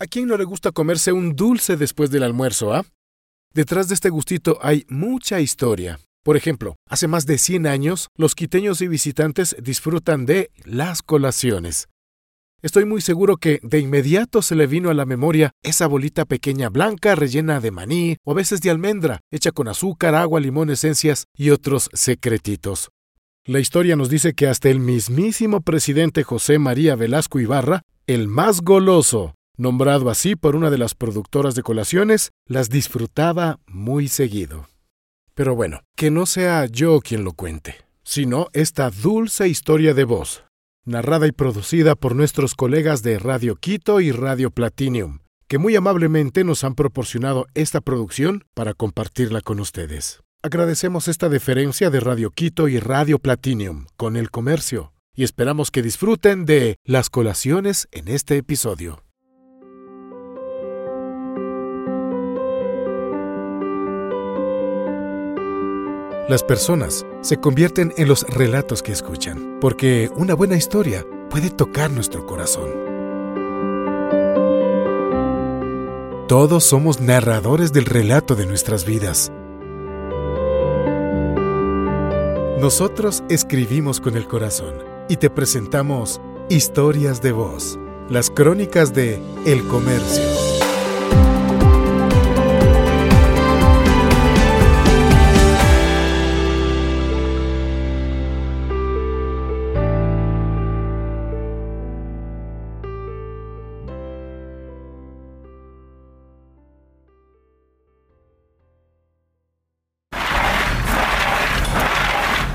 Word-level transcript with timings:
¿A 0.00 0.06
quién 0.06 0.28
no 0.28 0.36
le 0.36 0.44
gusta 0.44 0.70
comerse 0.70 1.10
un 1.10 1.34
dulce 1.34 1.76
después 1.76 2.12
del 2.12 2.22
almuerzo, 2.22 2.72
ah? 2.72 2.84
Detrás 3.52 3.88
de 3.88 3.94
este 3.94 4.10
gustito 4.10 4.60
hay 4.62 4.86
mucha 4.88 5.40
historia. 5.40 5.98
Por 6.22 6.36
ejemplo, 6.36 6.76
hace 6.88 7.08
más 7.08 7.26
de 7.26 7.36
100 7.36 7.66
años, 7.66 8.08
los 8.16 8.36
quiteños 8.36 8.80
y 8.80 8.86
visitantes 8.86 9.56
disfrutan 9.60 10.24
de 10.24 10.52
las 10.64 11.02
colaciones. 11.02 11.88
Estoy 12.62 12.84
muy 12.84 13.00
seguro 13.00 13.38
que 13.38 13.58
de 13.64 13.80
inmediato 13.80 14.40
se 14.40 14.54
le 14.54 14.68
vino 14.68 14.88
a 14.90 14.94
la 14.94 15.04
memoria 15.04 15.50
esa 15.64 15.88
bolita 15.88 16.26
pequeña 16.26 16.68
blanca 16.68 17.16
rellena 17.16 17.58
de 17.58 17.72
maní 17.72 18.18
o 18.24 18.30
a 18.30 18.34
veces 18.34 18.60
de 18.60 18.70
almendra, 18.70 19.18
hecha 19.32 19.50
con 19.50 19.66
azúcar, 19.66 20.14
agua, 20.14 20.38
limón, 20.38 20.70
esencias 20.70 21.24
y 21.36 21.50
otros 21.50 21.90
secretitos. 21.92 22.90
La 23.46 23.58
historia 23.58 23.96
nos 23.96 24.10
dice 24.10 24.34
que 24.34 24.46
hasta 24.46 24.68
el 24.68 24.78
mismísimo 24.78 25.60
presidente 25.60 26.22
José 26.22 26.60
María 26.60 26.94
Velasco 26.94 27.40
Ibarra, 27.40 27.82
el 28.06 28.28
más 28.28 28.60
goloso, 28.60 29.34
nombrado 29.58 30.08
así 30.08 30.36
por 30.36 30.56
una 30.56 30.70
de 30.70 30.78
las 30.78 30.94
productoras 30.94 31.54
de 31.54 31.62
colaciones, 31.62 32.30
las 32.46 32.70
disfrutaba 32.70 33.58
muy 33.66 34.08
seguido. 34.08 34.68
Pero 35.34 35.54
bueno, 35.54 35.80
que 35.96 36.10
no 36.10 36.24
sea 36.24 36.66
yo 36.66 37.00
quien 37.00 37.24
lo 37.24 37.32
cuente, 37.32 37.76
sino 38.02 38.48
esta 38.54 38.90
dulce 38.90 39.48
historia 39.48 39.92
de 39.92 40.04
voz, 40.04 40.44
narrada 40.84 41.26
y 41.26 41.32
producida 41.32 41.94
por 41.94 42.14
nuestros 42.16 42.54
colegas 42.54 43.02
de 43.02 43.18
Radio 43.18 43.56
Quito 43.56 44.00
y 44.00 44.12
Radio 44.12 44.50
Platinum, 44.50 45.18
que 45.48 45.58
muy 45.58 45.76
amablemente 45.76 46.44
nos 46.44 46.64
han 46.64 46.74
proporcionado 46.74 47.46
esta 47.54 47.80
producción 47.80 48.44
para 48.54 48.74
compartirla 48.74 49.40
con 49.40 49.60
ustedes. 49.60 50.20
Agradecemos 50.42 51.08
esta 51.08 51.28
deferencia 51.28 51.90
de 51.90 52.00
Radio 52.00 52.30
Quito 52.30 52.68
y 52.68 52.78
Radio 52.78 53.18
Platinum 53.18 53.86
con 53.96 54.16
el 54.16 54.30
comercio 54.30 54.92
y 55.14 55.24
esperamos 55.24 55.72
que 55.72 55.82
disfruten 55.82 56.44
de 56.46 56.76
las 56.84 57.10
colaciones 57.10 57.88
en 57.90 58.06
este 58.06 58.36
episodio. 58.36 59.02
Las 66.28 66.42
personas 66.42 67.06
se 67.22 67.38
convierten 67.38 67.94
en 67.96 68.06
los 68.06 68.22
relatos 68.24 68.82
que 68.82 68.92
escuchan, 68.92 69.56
porque 69.62 70.10
una 70.14 70.34
buena 70.34 70.56
historia 70.56 71.06
puede 71.30 71.48
tocar 71.48 71.90
nuestro 71.90 72.26
corazón. 72.26 72.68
Todos 76.28 76.64
somos 76.64 77.00
narradores 77.00 77.72
del 77.72 77.86
relato 77.86 78.34
de 78.34 78.44
nuestras 78.44 78.84
vidas. 78.84 79.32
Nosotros 82.60 83.24
escribimos 83.30 83.98
con 83.98 84.14
el 84.14 84.28
corazón 84.28 84.84
y 85.08 85.16
te 85.16 85.30
presentamos 85.30 86.20
Historias 86.50 87.22
de 87.22 87.32
Voz, 87.32 87.78
las 88.10 88.28
crónicas 88.28 88.92
de 88.92 89.18
El 89.46 89.66
Comercio. 89.66 90.47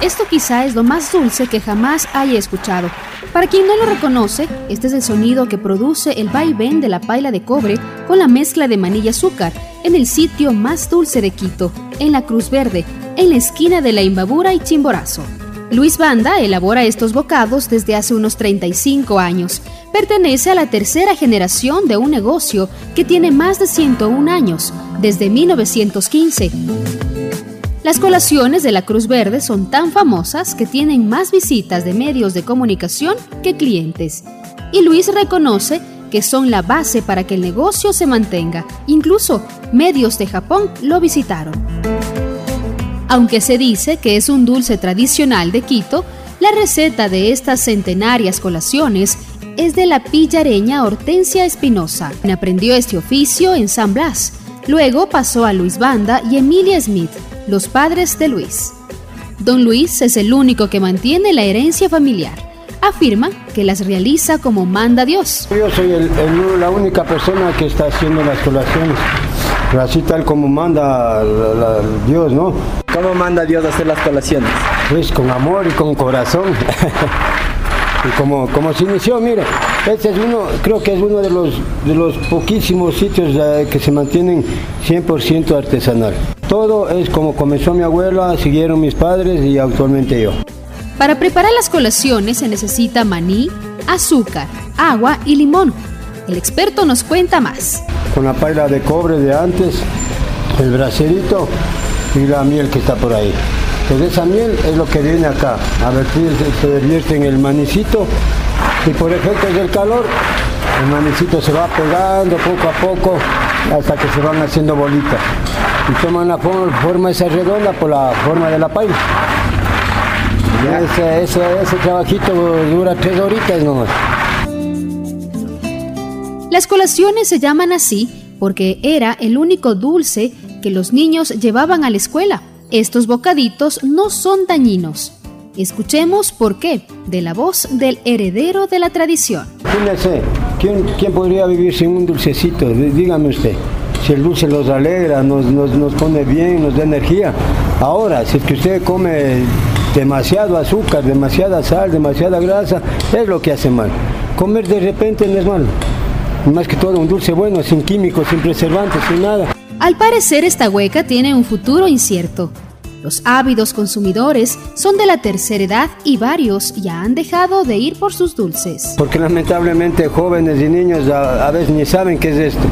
Esto 0.00 0.24
quizá 0.28 0.64
es 0.64 0.74
lo 0.74 0.82
más 0.82 1.12
dulce 1.12 1.46
que 1.46 1.60
jamás 1.60 2.08
haya 2.14 2.38
escuchado. 2.38 2.90
Para 3.34 3.46
quien 3.46 3.66
no 3.66 3.76
lo 3.76 3.84
reconoce, 3.84 4.48
este 4.70 4.86
es 4.86 4.94
el 4.94 5.02
sonido 5.02 5.46
que 5.46 5.58
produce 5.58 6.12
el 6.12 6.30
vaivén 6.30 6.80
de 6.80 6.88
la 6.88 7.00
paila 7.00 7.30
de 7.30 7.42
cobre 7.42 7.78
con 8.06 8.18
la 8.18 8.26
mezcla 8.26 8.66
de 8.66 8.78
manilla 8.78 9.06
y 9.06 9.08
azúcar 9.10 9.52
en 9.84 9.94
el 9.94 10.06
sitio 10.06 10.52
más 10.52 10.88
dulce 10.88 11.20
de 11.20 11.30
Quito, 11.30 11.70
en 11.98 12.12
la 12.12 12.22
Cruz 12.22 12.48
Verde, 12.50 12.84
en 13.16 13.28
la 13.28 13.36
esquina 13.36 13.82
de 13.82 13.92
la 13.92 14.02
Imbabura 14.02 14.54
y 14.54 14.60
Chimborazo. 14.60 15.22
Luis 15.70 15.98
Banda 15.98 16.40
elabora 16.40 16.84
estos 16.84 17.12
bocados 17.12 17.68
desde 17.68 17.94
hace 17.94 18.14
unos 18.14 18.36
35 18.36 19.18
años. 19.18 19.60
Pertenece 19.92 20.50
a 20.50 20.54
la 20.54 20.66
tercera 20.66 21.14
generación 21.14 21.86
de 21.86 21.98
un 21.98 22.10
negocio 22.10 22.68
que 22.94 23.04
tiene 23.04 23.30
más 23.30 23.58
de 23.58 23.66
101 23.66 24.32
años, 24.32 24.72
desde 25.00 25.28
1915. 25.28 26.50
Las 27.82 27.98
colaciones 27.98 28.62
de 28.62 28.72
la 28.72 28.82
Cruz 28.82 29.06
Verde 29.06 29.40
son 29.40 29.70
tan 29.70 29.90
famosas 29.90 30.54
que 30.54 30.66
tienen 30.66 31.08
más 31.08 31.30
visitas 31.30 31.82
de 31.82 31.94
medios 31.94 32.34
de 32.34 32.42
comunicación 32.42 33.14
que 33.42 33.56
clientes. 33.56 34.22
Y 34.70 34.82
Luis 34.82 35.12
reconoce 35.12 35.80
que 36.10 36.20
son 36.20 36.50
la 36.50 36.60
base 36.60 37.00
para 37.00 37.24
que 37.24 37.36
el 37.36 37.40
negocio 37.40 37.94
se 37.94 38.06
mantenga. 38.06 38.66
Incluso 38.86 39.42
medios 39.72 40.18
de 40.18 40.26
Japón 40.26 40.70
lo 40.82 41.00
visitaron. 41.00 41.54
Aunque 43.08 43.40
se 43.40 43.56
dice 43.56 43.96
que 43.96 44.16
es 44.16 44.28
un 44.28 44.44
dulce 44.44 44.76
tradicional 44.76 45.50
de 45.50 45.62
Quito, 45.62 46.04
la 46.38 46.50
receta 46.52 47.08
de 47.08 47.32
estas 47.32 47.60
centenarias 47.60 48.40
colaciones 48.40 49.16
es 49.56 49.74
de 49.74 49.86
la 49.86 50.04
pillareña 50.04 50.84
Hortensia 50.84 51.46
Espinosa, 51.46 52.12
quien 52.20 52.32
aprendió 52.32 52.74
este 52.74 52.98
oficio 52.98 53.54
en 53.54 53.68
San 53.68 53.94
Blas. 53.94 54.34
Luego 54.66 55.08
pasó 55.08 55.46
a 55.46 55.54
Luis 55.54 55.78
Banda 55.78 56.22
y 56.30 56.36
Emilia 56.36 56.80
Smith, 56.80 57.10
los 57.48 57.68
padres 57.68 58.18
de 58.18 58.28
Luis. 58.28 58.72
Don 59.38 59.64
Luis 59.64 60.02
es 60.02 60.16
el 60.16 60.32
único 60.32 60.68
que 60.68 60.80
mantiene 60.80 61.32
la 61.32 61.42
herencia 61.42 61.88
familiar. 61.88 62.34
Afirma 62.82 63.30
que 63.54 63.64
las 63.64 63.86
realiza 63.86 64.38
como 64.38 64.66
manda 64.66 65.04
Dios. 65.04 65.48
Yo 65.50 65.70
soy 65.70 66.08
la 66.58 66.70
única 66.70 67.04
persona 67.04 67.52
que 67.56 67.66
está 67.66 67.86
haciendo 67.86 68.22
las 68.24 68.38
colaciones, 68.38 68.96
así 69.78 70.02
tal 70.02 70.24
como 70.24 70.48
manda 70.48 71.22
Dios, 72.06 72.32
¿no? 72.32 72.54
¿Cómo 72.92 73.14
manda 73.14 73.44
Dios 73.44 73.64
a 73.64 73.68
hacer 73.68 73.86
las 73.86 73.98
colaciones? 74.00 74.50
Pues 74.90 75.12
con 75.12 75.30
amor 75.30 75.66
y 75.66 75.70
con 75.70 75.94
corazón. 75.94 76.52
y 78.04 78.08
como, 78.18 78.46
como 78.48 78.72
se 78.72 78.84
inició, 78.84 79.20
mire, 79.20 79.42
este 79.90 80.10
es 80.10 80.18
uno, 80.18 80.44
creo 80.62 80.82
que 80.82 80.94
es 80.94 81.00
uno 81.00 81.18
de 81.18 81.30
los, 81.30 81.54
de 81.86 81.94
los 81.94 82.16
poquísimos 82.28 82.96
sitios 82.96 83.30
que 83.70 83.78
se 83.78 83.92
mantienen 83.92 84.44
100% 84.86 85.56
artesanal. 85.56 86.14
Todo 86.50 86.90
es 86.90 87.08
como 87.10 87.36
comenzó 87.36 87.72
mi 87.74 87.84
abuela, 87.84 88.36
siguieron 88.36 88.80
mis 88.80 88.96
padres 88.96 89.40
y 89.44 89.56
actualmente 89.56 90.20
yo. 90.20 90.32
Para 90.98 91.16
preparar 91.16 91.52
las 91.52 91.70
colaciones 91.70 92.38
se 92.38 92.48
necesita 92.48 93.04
maní, 93.04 93.48
azúcar, 93.86 94.48
agua 94.76 95.18
y 95.24 95.36
limón. 95.36 95.72
El 96.26 96.36
experto 96.36 96.84
nos 96.84 97.04
cuenta 97.04 97.40
más. 97.40 97.84
Con 98.16 98.24
la 98.24 98.32
paila 98.32 98.66
de 98.66 98.80
cobre 98.80 99.20
de 99.20 99.32
antes, 99.32 99.76
el 100.58 100.72
bracerito 100.72 101.46
y 102.16 102.26
la 102.26 102.42
miel 102.42 102.68
que 102.68 102.80
está 102.80 102.96
por 102.96 103.14
ahí. 103.14 103.32
Entonces 103.82 104.10
esa 104.10 104.24
miel 104.24 104.58
es 104.66 104.76
lo 104.76 104.86
que 104.86 104.98
viene 104.98 105.26
acá. 105.28 105.54
A 105.86 105.90
ver 105.90 106.04
si 106.06 106.60
se 106.60 106.80
vierte 106.80 107.14
en 107.14 107.22
el 107.22 107.38
manicito 107.38 108.06
y 108.86 108.90
por 108.90 109.12
efecto 109.12 109.46
del 109.52 109.70
calor 109.70 110.04
el 110.82 110.90
manicito 110.90 111.40
se 111.40 111.52
va 111.52 111.68
pegando 111.68 112.36
poco 112.38 112.68
a 112.68 112.72
poco 112.80 113.18
hasta 113.72 113.94
que 113.94 114.08
se 114.08 114.20
van 114.20 114.42
haciendo 114.42 114.74
bolitas 114.74 115.20
y 115.88 116.04
toman 116.04 116.28
la 116.28 116.38
forma, 116.38 117.10
esa 117.10 117.28
redonda 117.28 117.72
por 117.72 117.90
la 117.90 118.12
forma 118.24 118.48
de 118.48 118.58
la 118.58 118.68
paila. 118.68 118.94
Ese, 120.82 121.22
ese, 121.22 121.76
trabajito 121.82 122.32
dura 122.70 122.94
tres 122.94 123.18
horitas 123.18 123.62
nomás. 123.62 123.88
Las 126.50 126.66
colaciones 126.66 127.28
se 127.28 127.38
llaman 127.38 127.72
así 127.72 128.36
porque 128.38 128.78
era 128.82 129.16
el 129.20 129.38
único 129.38 129.74
dulce 129.74 130.32
que 130.62 130.70
los 130.70 130.92
niños 130.92 131.30
llevaban 131.30 131.84
a 131.84 131.90
la 131.90 131.96
escuela. 131.96 132.42
Estos 132.70 133.06
bocaditos 133.06 133.82
no 133.82 134.10
son 134.10 134.40
dañinos. 134.46 135.12
Escuchemos 135.56 136.32
por 136.32 136.58
qué, 136.58 136.82
de 137.06 137.22
la 137.22 137.34
voz 137.34 137.68
del 137.72 137.98
heredero 138.04 138.66
de 138.66 138.78
la 138.78 138.90
tradición. 138.90 139.46
¿quién, 140.60 140.84
quién 140.98 141.12
podría 141.12 141.46
vivir 141.46 141.74
sin 141.74 141.96
un 141.96 142.06
dulcecito? 142.06 142.68
Dígame 142.68 143.28
usted 143.28 143.54
si 144.06 144.12
el 144.12 144.22
dulce 144.22 144.48
los 144.48 144.68
alegra, 144.68 145.22
nos, 145.22 145.44
nos, 145.46 145.94
pone 145.94 146.24
bien, 146.24 146.62
nos 146.62 146.76
da 146.76 146.84
energía. 146.84 147.32
Ahora, 147.80 148.24
si 148.24 148.38
es 148.38 148.44
que 148.44 148.54
usted 148.54 148.82
come 148.82 149.44
demasiado 149.94 150.56
azúcar, 150.56 151.04
demasiada 151.04 151.62
sal, 151.62 151.90
demasiada 151.90 152.40
grasa, 152.40 152.80
es 153.12 153.28
lo 153.28 153.40
que 153.40 153.52
hace 153.52 153.70
mal. 153.70 153.90
Comer 154.36 154.66
de 154.66 154.80
repente 154.80 155.26
no 155.26 155.38
es 155.38 155.46
malo. 155.46 155.66
Más 156.52 156.66
que 156.66 156.76
todo 156.76 156.98
un 156.98 157.08
dulce 157.08 157.32
bueno, 157.32 157.62
sin 157.62 157.82
químicos, 157.82 158.26
sin 158.28 158.40
preservantes, 158.40 159.02
sin 159.08 159.22
nada. 159.22 159.46
Al 159.78 159.96
parecer 159.96 160.44
esta 160.44 160.70
hueca 160.70 161.04
tiene 161.04 161.34
un 161.34 161.44
futuro 161.44 161.86
incierto. 161.86 162.50
Los 163.02 163.22
ávidos 163.24 163.72
consumidores 163.72 164.58
son 164.74 164.98
de 164.98 165.06
la 165.06 165.22
tercera 165.22 165.64
edad 165.64 165.90
y 166.04 166.18
varios 166.18 166.74
ya 166.74 167.00
han 167.00 167.14
dejado 167.14 167.64
de 167.64 167.78
ir 167.78 167.98
por 167.98 168.12
sus 168.12 168.36
dulces. 168.36 168.94
Porque 168.98 169.18
lamentablemente 169.18 170.06
jóvenes 170.08 170.60
y 170.60 170.68
niños 170.68 171.08
a 171.08 171.50
veces 171.50 171.70
ni 171.70 171.86
saben 171.86 172.18
qué 172.18 172.30
es 172.30 172.54
esto. 172.54 172.68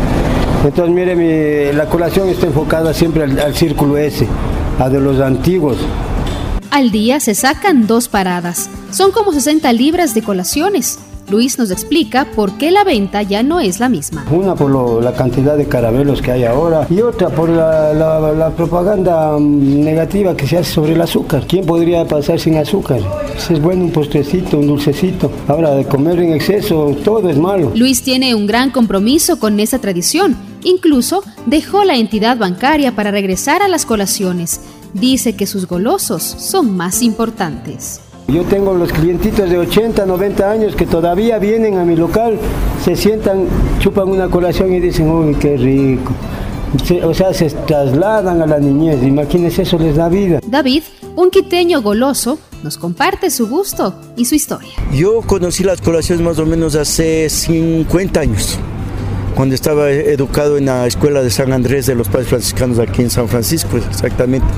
Entonces, 0.64 0.94
mire, 0.94 1.72
la 1.72 1.86
colación 1.86 2.28
está 2.28 2.46
enfocada 2.46 2.92
siempre 2.92 3.22
al, 3.24 3.54
círculo 3.54 3.96
S, 3.96 4.26
a 4.78 4.88
de 4.88 5.00
los 5.00 5.20
antiguos. 5.20 5.76
Al 6.70 6.90
día 6.90 7.20
se 7.20 7.34
sacan 7.34 7.86
dos 7.86 8.08
paradas. 8.08 8.68
Son 8.90 9.10
como 9.12 9.32
60 9.32 9.72
libras 9.72 10.14
de 10.14 10.22
colaciones. 10.22 10.98
Luis 11.30 11.58
nos 11.58 11.70
explica 11.70 12.26
por 12.34 12.56
qué 12.56 12.70
la 12.70 12.84
venta 12.84 13.20
ya 13.22 13.42
no 13.42 13.60
es 13.60 13.80
la 13.80 13.90
misma. 13.90 14.24
Una 14.30 14.54
por 14.54 14.70
lo- 14.70 15.00
la 15.02 15.12
cantidad 15.12 15.58
de 15.58 15.66
caramelos 15.66 16.22
que 16.22 16.32
hay 16.32 16.44
ahora 16.44 16.86
y 16.88 17.02
otra 17.02 17.28
por 17.28 17.50
la, 17.50 17.92
la- 17.92 18.32
la 18.32 18.48
propaganda 18.50 19.36
mm, 19.38 19.80
negativa 19.84 20.34
que 20.34 20.46
se 20.46 20.56
hace 20.56 20.72
sobre 20.72 20.94
el 20.94 21.02
azúcar. 21.02 21.44
¿Quién 21.46 21.66
podría 21.66 22.06
pasar 22.06 22.40
sin 22.40 22.56
azúcar? 22.56 23.00
Si 23.36 23.52
es 23.54 23.60
bueno 23.60 23.84
un 23.84 23.90
postrecito, 23.90 24.58
un 24.58 24.68
dulcecito. 24.68 25.30
Ahora, 25.48 25.74
de 25.74 25.84
comer 25.84 26.18
en 26.20 26.32
exceso, 26.32 26.96
todo 27.04 27.28
es 27.28 27.36
malo. 27.36 27.72
Luis 27.74 28.02
tiene 28.02 28.34
un 28.34 28.46
gran 28.46 28.70
compromiso 28.70 29.38
con 29.38 29.60
esa 29.60 29.78
tradición. 29.80 30.34
Incluso 30.64 31.22
dejó 31.46 31.84
la 31.84 31.96
entidad 31.96 32.36
bancaria 32.38 32.92
para 32.94 33.10
regresar 33.10 33.62
a 33.62 33.68
las 33.68 33.86
colaciones. 33.86 34.60
Dice 34.94 35.34
que 35.36 35.46
sus 35.46 35.66
golosos 35.66 36.22
son 36.22 36.76
más 36.76 37.02
importantes. 37.02 38.00
Yo 38.28 38.44
tengo 38.44 38.74
los 38.74 38.92
clientitos 38.92 39.48
de 39.48 39.56
80, 39.58 40.04
90 40.04 40.50
años 40.50 40.76
que 40.76 40.84
todavía 40.86 41.38
vienen 41.38 41.78
a 41.78 41.84
mi 41.84 41.96
local, 41.96 42.38
se 42.84 42.94
sientan, 42.94 43.46
chupan 43.80 44.08
una 44.08 44.28
colación 44.28 44.72
y 44.74 44.80
dicen, 44.80 45.10
uy, 45.10 45.34
qué 45.36 45.56
rico. 45.56 46.12
Se- 46.84 47.02
o 47.02 47.14
sea, 47.14 47.32
se 47.32 47.48
trasladan 47.48 48.42
a 48.42 48.46
la 48.46 48.58
niñez, 48.58 49.02
imagínense, 49.02 49.62
eso 49.62 49.78
les 49.78 49.96
da 49.96 50.10
vida. 50.10 50.40
David, 50.46 50.82
un 51.16 51.30
quiteño 51.30 51.80
goloso, 51.80 52.38
nos 52.62 52.76
comparte 52.76 53.30
su 53.30 53.48
gusto 53.48 53.94
y 54.16 54.26
su 54.26 54.34
historia. 54.34 54.72
Yo 54.92 55.22
conocí 55.22 55.64
las 55.64 55.80
colaciones 55.80 56.22
más 56.22 56.38
o 56.38 56.44
menos 56.44 56.74
hace 56.74 57.30
50 57.30 58.20
años, 58.20 58.58
cuando 59.38 59.54
estaba 59.54 59.88
educado 59.88 60.58
en 60.58 60.66
la 60.66 60.84
escuela 60.88 61.22
de 61.22 61.30
San 61.30 61.52
Andrés 61.52 61.86
de 61.86 61.94
los 61.94 62.08
Padres 62.08 62.26
Franciscanos 62.26 62.80
aquí 62.80 63.02
en 63.02 63.10
San 63.10 63.28
Francisco, 63.28 63.76
exactamente. 63.76 64.48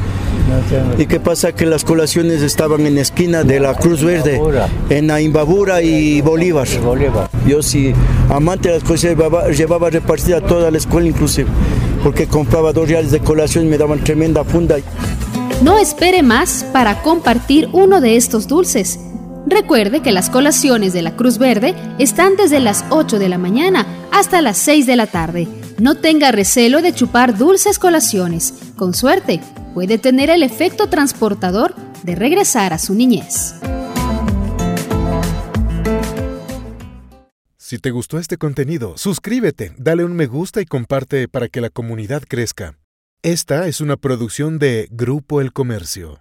¿Y 0.97 1.05
qué 1.05 1.21
pasa? 1.21 1.53
Que 1.53 1.67
las 1.67 1.85
colaciones 1.85 2.41
estaban 2.41 2.87
en 2.87 2.95
la 2.95 3.03
esquina 3.03 3.45
de 3.45 3.61
la 3.61 3.75
Cruz 3.75 4.03
Verde, 4.03 4.41
en 4.89 5.07
la 5.07 5.21
Imbabura 5.21 5.83
y 5.83 6.23
Bolívar. 6.23 6.67
Yo 7.47 7.63
sí, 7.63 7.93
amante 8.31 8.71
de 8.71 8.77
las 8.77 8.85
colaciones, 8.85 9.19
llevaba, 9.19 9.51
llevaba 9.51 9.91
repartida 9.91 10.39
a 10.39 10.41
toda 10.41 10.71
la 10.71 10.79
escuela 10.79 11.09
inclusive, 11.09 11.51
porque 12.03 12.27
compraba 12.27 12.73
dos 12.73 12.89
reales 12.89 13.11
de 13.11 13.21
colación 13.21 13.67
y 13.67 13.69
me 13.69 13.77
daban 13.77 14.03
tremenda 14.03 14.45
funda. 14.45 14.77
No 15.63 15.79
espere 15.79 16.23
más 16.23 16.65
para 16.73 17.03
compartir 17.03 17.69
uno 17.75 18.01
de 18.01 18.17
estos 18.17 18.49
dulces. 18.49 18.99
Recuerde 19.51 20.01
que 20.01 20.13
las 20.13 20.31
colaciones 20.31 20.93
de 20.93 21.03
la 21.03 21.17
Cruz 21.17 21.39
Verde 21.39 21.75
están 21.99 22.37
desde 22.37 22.61
las 22.61 22.85
8 22.91 23.19
de 23.19 23.29
la 23.29 23.37
mañana 23.37 23.85
hasta 24.13 24.43
las 24.43 24.57
6 24.59 24.87
de 24.87 24.95
la 24.95 25.09
tarde. 25.09 25.49
No 25.81 25.97
tenga 25.97 26.31
recelo 26.31 26.83
de 26.83 26.95
chupar 26.95 27.37
dulces 27.37 27.81
colaciones. 27.81 28.55
Con 28.77 28.95
suerte, 28.95 29.41
puede 29.75 29.99
tener 29.99 30.31
el 30.31 30.45
efecto 30.45 30.89
transportador 30.89 31.75
de 32.05 32.15
regresar 32.15 32.73
a 32.73 32.79
su 32.79 32.95
niñez. 32.95 33.57
Si 37.57 37.79
te 37.79 37.91
gustó 37.91 38.19
este 38.19 38.37
contenido, 38.37 38.97
suscríbete, 38.97 39.73
dale 39.77 40.05
un 40.05 40.15
me 40.15 40.27
gusta 40.27 40.61
y 40.61 40.65
comparte 40.65 41.27
para 41.27 41.49
que 41.49 41.61
la 41.61 41.71
comunidad 41.71 42.23
crezca. 42.27 42.79
Esta 43.23 43.67
es 43.67 43.81
una 43.81 43.97
producción 43.97 44.61
de 44.61 44.87
Grupo 44.93 45.41
El 45.41 45.53
Comercio. 45.53 46.21